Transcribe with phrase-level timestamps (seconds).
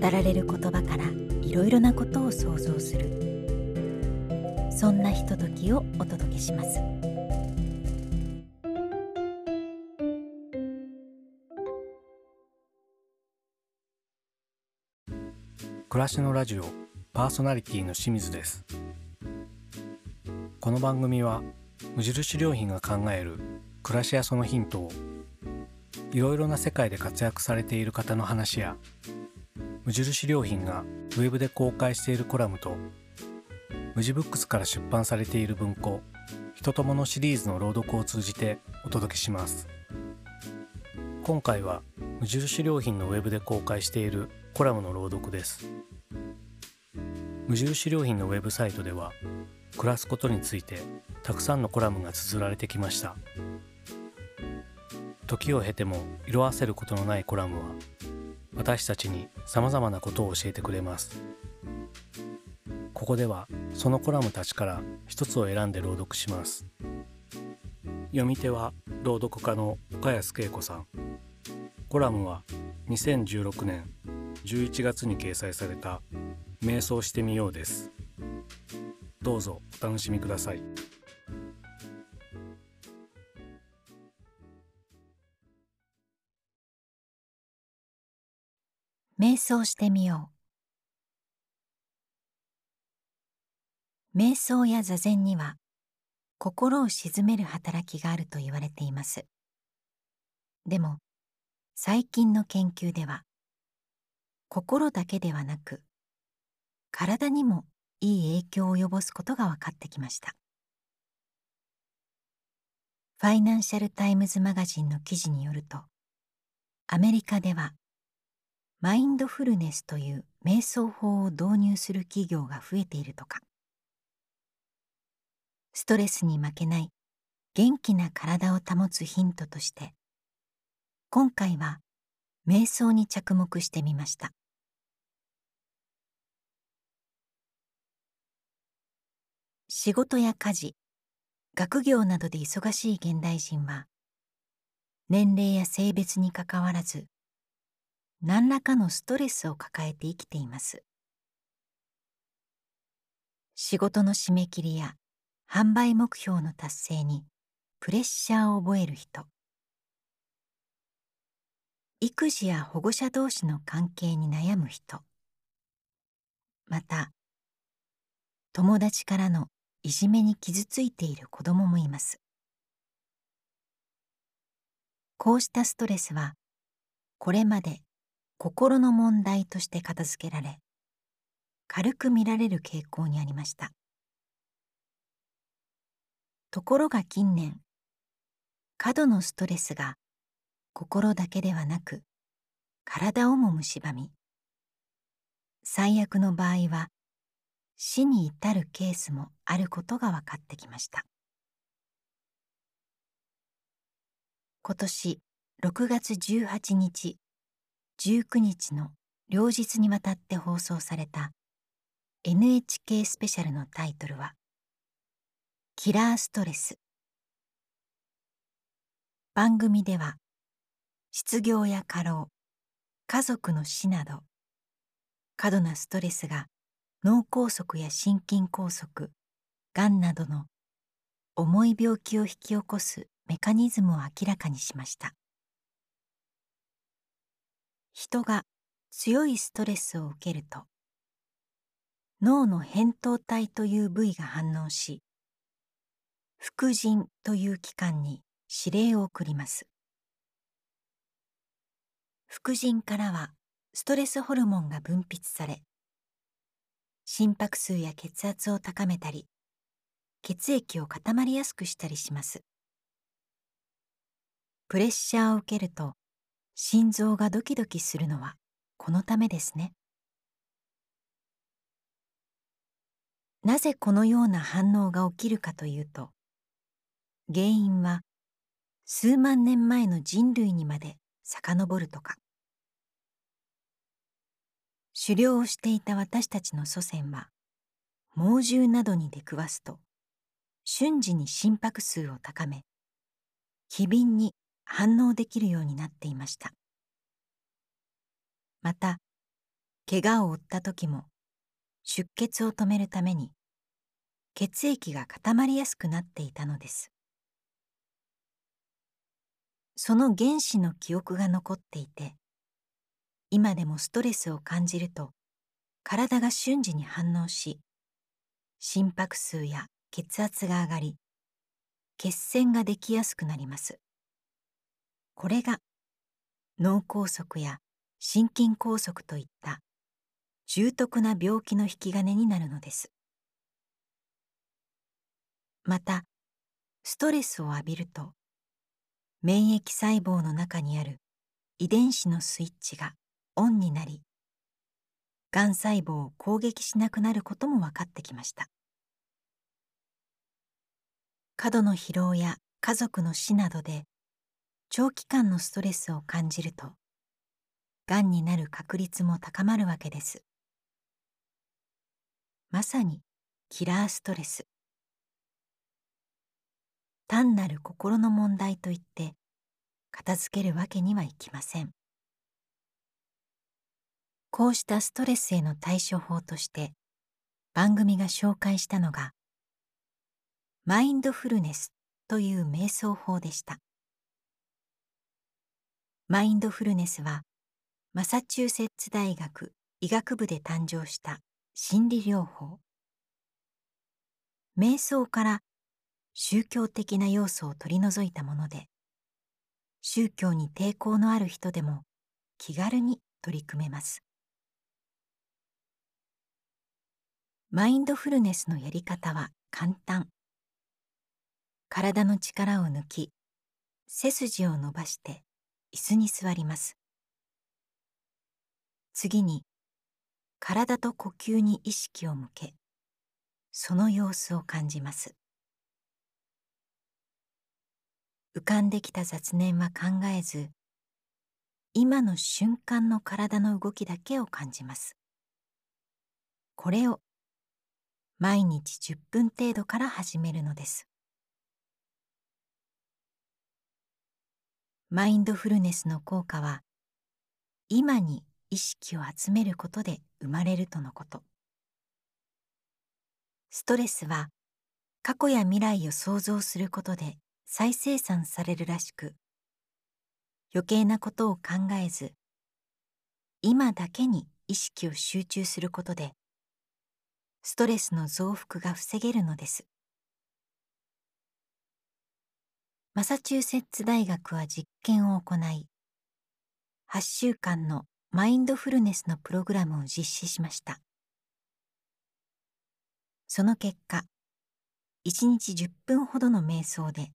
[0.00, 1.04] 語られる言葉から
[1.42, 3.10] いろいろなことを想像する。
[4.70, 6.78] そんなひとときをお届けします。
[15.88, 16.64] 暮らしのラジオ
[17.12, 18.64] パーソナリティの清水です。
[20.60, 21.42] この番組は
[21.96, 23.40] 無印良品が考える
[23.82, 24.92] 暮らしやそのヒントを
[26.12, 28.76] いろいろな世界で活躍されている方の話や
[29.88, 30.84] 無印良品が
[31.16, 32.76] ウェブで公開しているコラムと
[33.94, 36.02] 無地ブックスから出版されている文庫
[36.54, 39.66] 「人ともの」シリーズの朗読を通じてお届けします。
[41.22, 41.80] 今回は
[42.20, 45.66] 無印良品のウェブで公開しているコラムの朗読です。
[47.46, 49.14] 無印良品のウェブサイトでは
[49.78, 50.82] 暮らすことについて
[51.22, 53.16] たくさんのコラムが綴られてきました。
[55.26, 57.74] 時を経ても色あせることのないコラムは
[58.58, 61.22] 私たちにさまざまなことを教えてくれます。
[62.92, 66.66] ここではそのコラムたちから一つを選んで朗読します。
[68.10, 70.86] 読み手は朗読家の岡安恵子さん。
[71.88, 72.42] コラムは
[72.88, 73.88] 2016年
[74.44, 76.02] 11月に掲載された
[76.60, 77.92] 「瞑想してみよう」です。
[79.22, 80.62] どうぞお楽しみください。
[89.20, 90.30] 瞑想してみよ
[94.14, 94.18] う。
[94.18, 95.56] 瞑想や座禅には
[96.38, 99.26] 心を鎮める働きがあると言われています。
[100.66, 100.98] でも
[101.74, 103.24] 最近の研究では
[104.48, 105.82] 心だけではなく
[106.92, 107.64] 体にも
[108.00, 110.36] いい影響を及ぼすことが分かってきました。
[113.20, 115.78] ファイナンシャル・タイムズ・マガジンの記事によると
[116.86, 117.74] アメリカでは
[118.80, 123.40] マインドフルネスという瞑想法を導入する企業が増えているとか。
[125.72, 126.90] ストレスに負けない
[127.54, 129.94] 元気な体を保つヒントとして
[131.10, 131.80] 今回は
[132.46, 134.32] 瞑想に着目してみました。
[139.68, 140.76] 仕事や家事
[141.56, 143.86] 学業などで忙しい現代人は
[145.08, 147.06] 年齢や性別にかかわらず
[148.20, 150.82] 何らかのストレスを抱えて生きています。
[153.54, 154.96] 仕事の締め切りや
[155.48, 157.24] 販売目標の達成に
[157.80, 159.26] プレッシャーを覚える人。
[162.00, 165.00] 育児や保護者同士の関係に悩む人。
[166.66, 167.12] また
[168.52, 169.46] 友達からの
[169.84, 172.20] いじめに傷ついている子どももいます。
[175.16, 176.34] こうしたストレスは
[177.18, 177.80] これまで
[178.40, 180.60] 心の問題として片付けられ
[181.66, 183.72] 軽く見られる傾向にありました。
[186.52, 187.58] ところが近年
[188.76, 189.96] 過度のストレスが
[190.72, 192.04] 心だけではなく
[192.84, 194.12] 体をも蝕み
[195.64, 196.90] 最悪の場合は
[197.76, 201.04] 死に至るケースもあることが分かってきました。
[204.62, 205.18] 今年
[205.64, 207.18] 6月18日
[208.00, 208.92] 19日の
[209.28, 211.32] 両日にわたって放送された
[212.22, 214.34] NHK スペシャルのタイトルは
[215.74, 216.78] 「キラーストレス」
[219.34, 220.16] 番組では
[221.10, 222.30] 失業や過労
[223.08, 224.22] 家族の死など
[225.36, 226.46] 過度なストレスが
[227.02, 229.08] 脳梗塞や心筋梗塞
[229.74, 230.46] がんなどの
[231.34, 235.17] 重い病気を引き起こすメカニズムを明らかにしました。
[238.00, 238.44] 人が
[238.92, 240.60] 強いストレスを受けると
[242.22, 245.02] 脳の扁桃体という部位が反応し
[246.36, 248.22] 副腎という器官に
[248.64, 249.66] 指令を送ります。
[252.26, 253.32] 副腎からは
[253.74, 255.64] ストレスホルモンが分泌され
[257.04, 259.26] 心拍数や血圧を高めたり
[260.22, 262.44] 血液を固まりやすくしたりします。
[264.68, 265.97] プレッシャーを受けると
[266.60, 268.34] 心臓がドキドキするのは
[268.78, 269.74] このためですね。
[273.44, 276.10] なぜこのような反応が起きるかというと
[277.32, 278.02] 原因は
[278.86, 282.16] 数万年前の人類にまで遡るとか。
[285.00, 287.28] 狩猟をしていた私たちの祖先は
[288.16, 289.78] 猛獣などに出くわすと
[290.64, 292.64] 瞬時に心拍数を高め
[293.68, 294.34] 機敏に
[294.70, 296.52] 反応できるようになっていました。
[298.60, 298.98] また
[299.88, 301.04] 怪我を負った時も
[301.82, 303.32] 出血を止めるために
[304.34, 306.92] 血液が固まりやすくなっていたのです。
[309.74, 312.14] その原子の記憶が残っていて
[313.30, 315.12] 今でもストレスを感じると
[315.82, 317.58] 体が瞬時に反応し
[318.58, 320.96] 心拍数や血圧が上がり
[321.96, 323.78] 血栓ができやすくなります。
[325.20, 325.58] これが
[326.60, 327.58] 脳梗塞や
[327.98, 329.58] 心筋梗塞といった
[330.46, 332.92] 重篤な病気の引き金になるのです。
[335.64, 336.04] また
[336.84, 338.12] ストレスを浴びると
[339.20, 341.00] 免疫細胞の中にある
[341.58, 342.92] 遺伝子のスイッチが
[343.34, 344.02] オンになり
[345.32, 348.46] がん細胞を攻撃しなくなることも分かってきました。
[351.34, 353.82] 過度の疲労や家族の死などで
[354.70, 356.72] 長期間のストレスを感じると
[357.86, 360.22] がんになる確率も高まるわけです。
[362.50, 363.00] まさに
[363.48, 364.46] キラーストレス。
[367.06, 369.14] 単なる心の問題といって
[369.90, 371.70] 片付けるわけにはいきません。
[374.30, 376.74] こうしたストレスへの対処法として
[377.54, 379.14] 番組が紹介したのが
[380.66, 381.72] マインドフルネス
[382.06, 383.58] という瞑想法でした。
[386.10, 387.24] マインドフルネスは
[387.92, 389.52] マサチューセッツ大学
[389.82, 391.20] 医学部で誕生した
[391.52, 392.60] 心理療法。
[394.58, 395.40] 瞑想から
[396.14, 398.68] 宗教的な要素を取り除いたもので
[399.82, 401.82] 宗教に抵抗のある人でも
[402.38, 404.02] 気軽に取り組めます。
[407.50, 410.08] マインドフルネスのやり方は簡単。
[411.68, 413.12] 体の力を抜き
[413.86, 415.22] 背筋を伸ばして
[415.72, 416.76] 椅子に座ります。
[418.94, 419.44] 次に
[420.40, 422.54] 体と呼吸に意識を向け
[423.52, 425.14] その様子を感じます。
[428.36, 430.50] 浮かんできた雑念は考えず
[431.74, 434.96] 今の瞬間の体の動きだけを感じます。
[436.54, 437.00] これを
[438.18, 440.88] 毎日10分程度から始めるのです。
[444.90, 446.62] マインドフルネスの効果は
[447.68, 451.22] 今に意識を集めることで生まれるとのこと。
[453.50, 454.30] ストレスは
[455.02, 459.14] 過去や未来を想像することで再生産されるらしく
[460.54, 461.42] 余計なことを考
[461.84, 462.14] えず
[463.42, 466.12] 今だけに意識を集中することで
[467.42, 469.66] ストレスの増幅が防げるのです。
[472.98, 475.68] マサチューセッツ大学は実験を行い
[476.88, 480.80] 8週間のマインドフルネスのプログラムを実施しました。
[483.28, 484.02] その結果
[485.04, 487.12] 1日10分ほどの瞑想で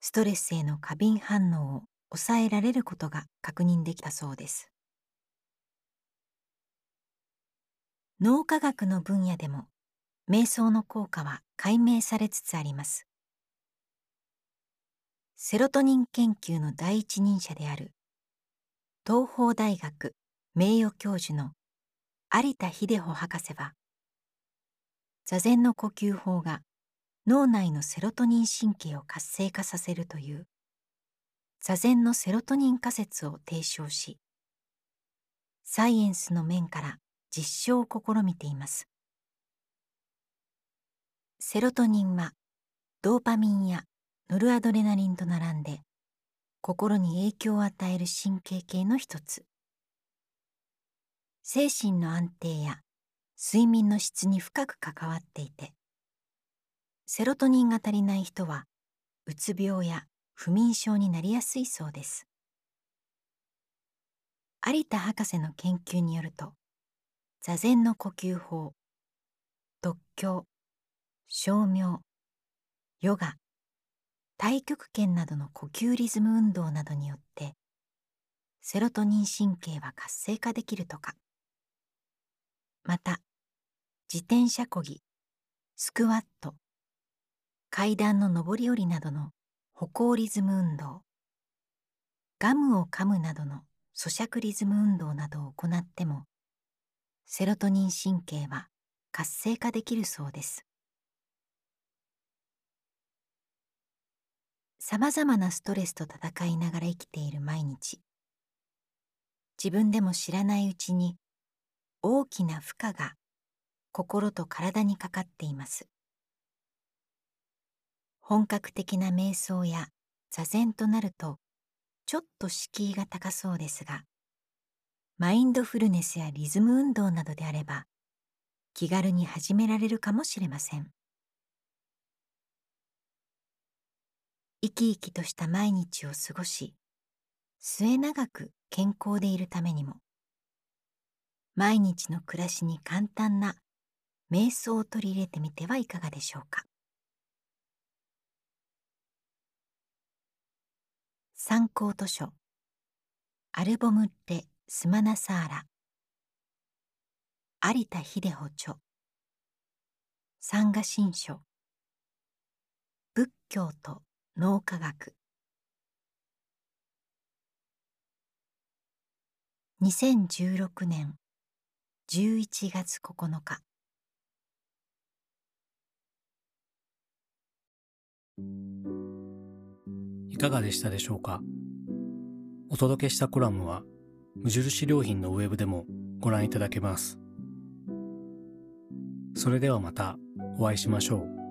[0.00, 4.72] ストレスへの過敏反応を抑えられることが確認できたそうです。
[8.20, 9.68] 脳科学の分野でも
[10.28, 13.06] 瞑想の効果は解明されつつあります。
[15.44, 17.90] セロトニン研究の第一人者である
[19.04, 20.14] 東邦大学
[20.54, 21.50] 名誉教授の
[22.32, 23.72] 有田秀穂博士は
[25.26, 26.60] 座禅の呼吸法が
[27.26, 30.46] 脳内のセロトニン神経を活性化させるという
[31.60, 34.18] 座禅のセロトニン仮説を提唱し
[35.64, 36.98] サイエンスの面から
[37.36, 38.86] 実証を試みています。
[41.40, 42.30] セロトニンは
[43.02, 43.82] ドーパミンや
[44.32, 45.82] ノルアドレナリンと並んで
[46.62, 49.44] 心に影響を与える神経系の一つ。
[51.42, 52.78] 精神の安定や
[53.36, 55.74] 睡眠の質に深く関わっていて
[57.04, 58.64] セロトニンが足りない人は
[59.26, 62.26] うつ病や不眠症になりやすいそうです。
[64.66, 66.54] 有田博士の研究によると
[67.42, 68.72] 座禅の呼吸法
[69.82, 70.46] 独協
[71.28, 72.00] 照明
[73.02, 73.36] ヨガ
[74.44, 77.54] 太極拳などの呼吸リズム運動などによって
[78.60, 81.14] セロトニン神経は活性化できるとか。
[82.82, 83.20] また
[84.12, 85.00] 自転車こぎ
[85.76, 86.56] スクワット
[87.70, 89.30] 階段の上り下りなどの
[89.74, 91.02] 歩行リズム運動
[92.40, 93.60] ガムを噛むなどの
[93.96, 96.24] 咀嚼リズム運動などを行っても
[97.26, 98.66] セロトニン神経は
[99.12, 100.66] 活性化できるそうです。
[104.84, 108.00] さまざまなストレスと戦いながら生きている毎日。
[109.56, 111.16] 自分でも知らないうちに
[112.02, 113.14] 大きな負荷が
[113.92, 115.86] 心と体にかかっています。
[118.20, 119.86] 本格的な瞑想や
[120.32, 121.38] 座禅となると
[122.04, 124.02] ちょっと敷居が高そうですが
[125.16, 127.84] マインドフルネスやリズム運動などであれば
[128.74, 130.90] 気軽に始められるかもしれません。
[134.64, 136.74] 生き生きとした毎日を過ごし
[137.58, 139.96] 末永く健康でいるためにも
[141.56, 143.56] 毎日の暮らしに簡単な
[144.30, 146.64] 瞑想を取り入れてみてはいかがでしょうか。
[151.34, 152.32] 参考図書
[153.50, 155.66] アルボムレ・スマナサーラ
[157.74, 158.76] 有田秀穂著。
[160.40, 161.40] 三河新書
[163.14, 164.02] 仏教と
[164.34, 165.14] 脳科学
[169.82, 171.18] 2016年
[172.10, 173.60] 11月9日
[180.30, 181.42] いかがでしたでしょうか？
[182.70, 183.82] お届けしたコラムは
[184.34, 185.84] 無印良品のウェブでも
[186.20, 187.18] ご覧いただけます。
[189.34, 190.16] それではまた
[190.58, 191.41] お会いしましょう。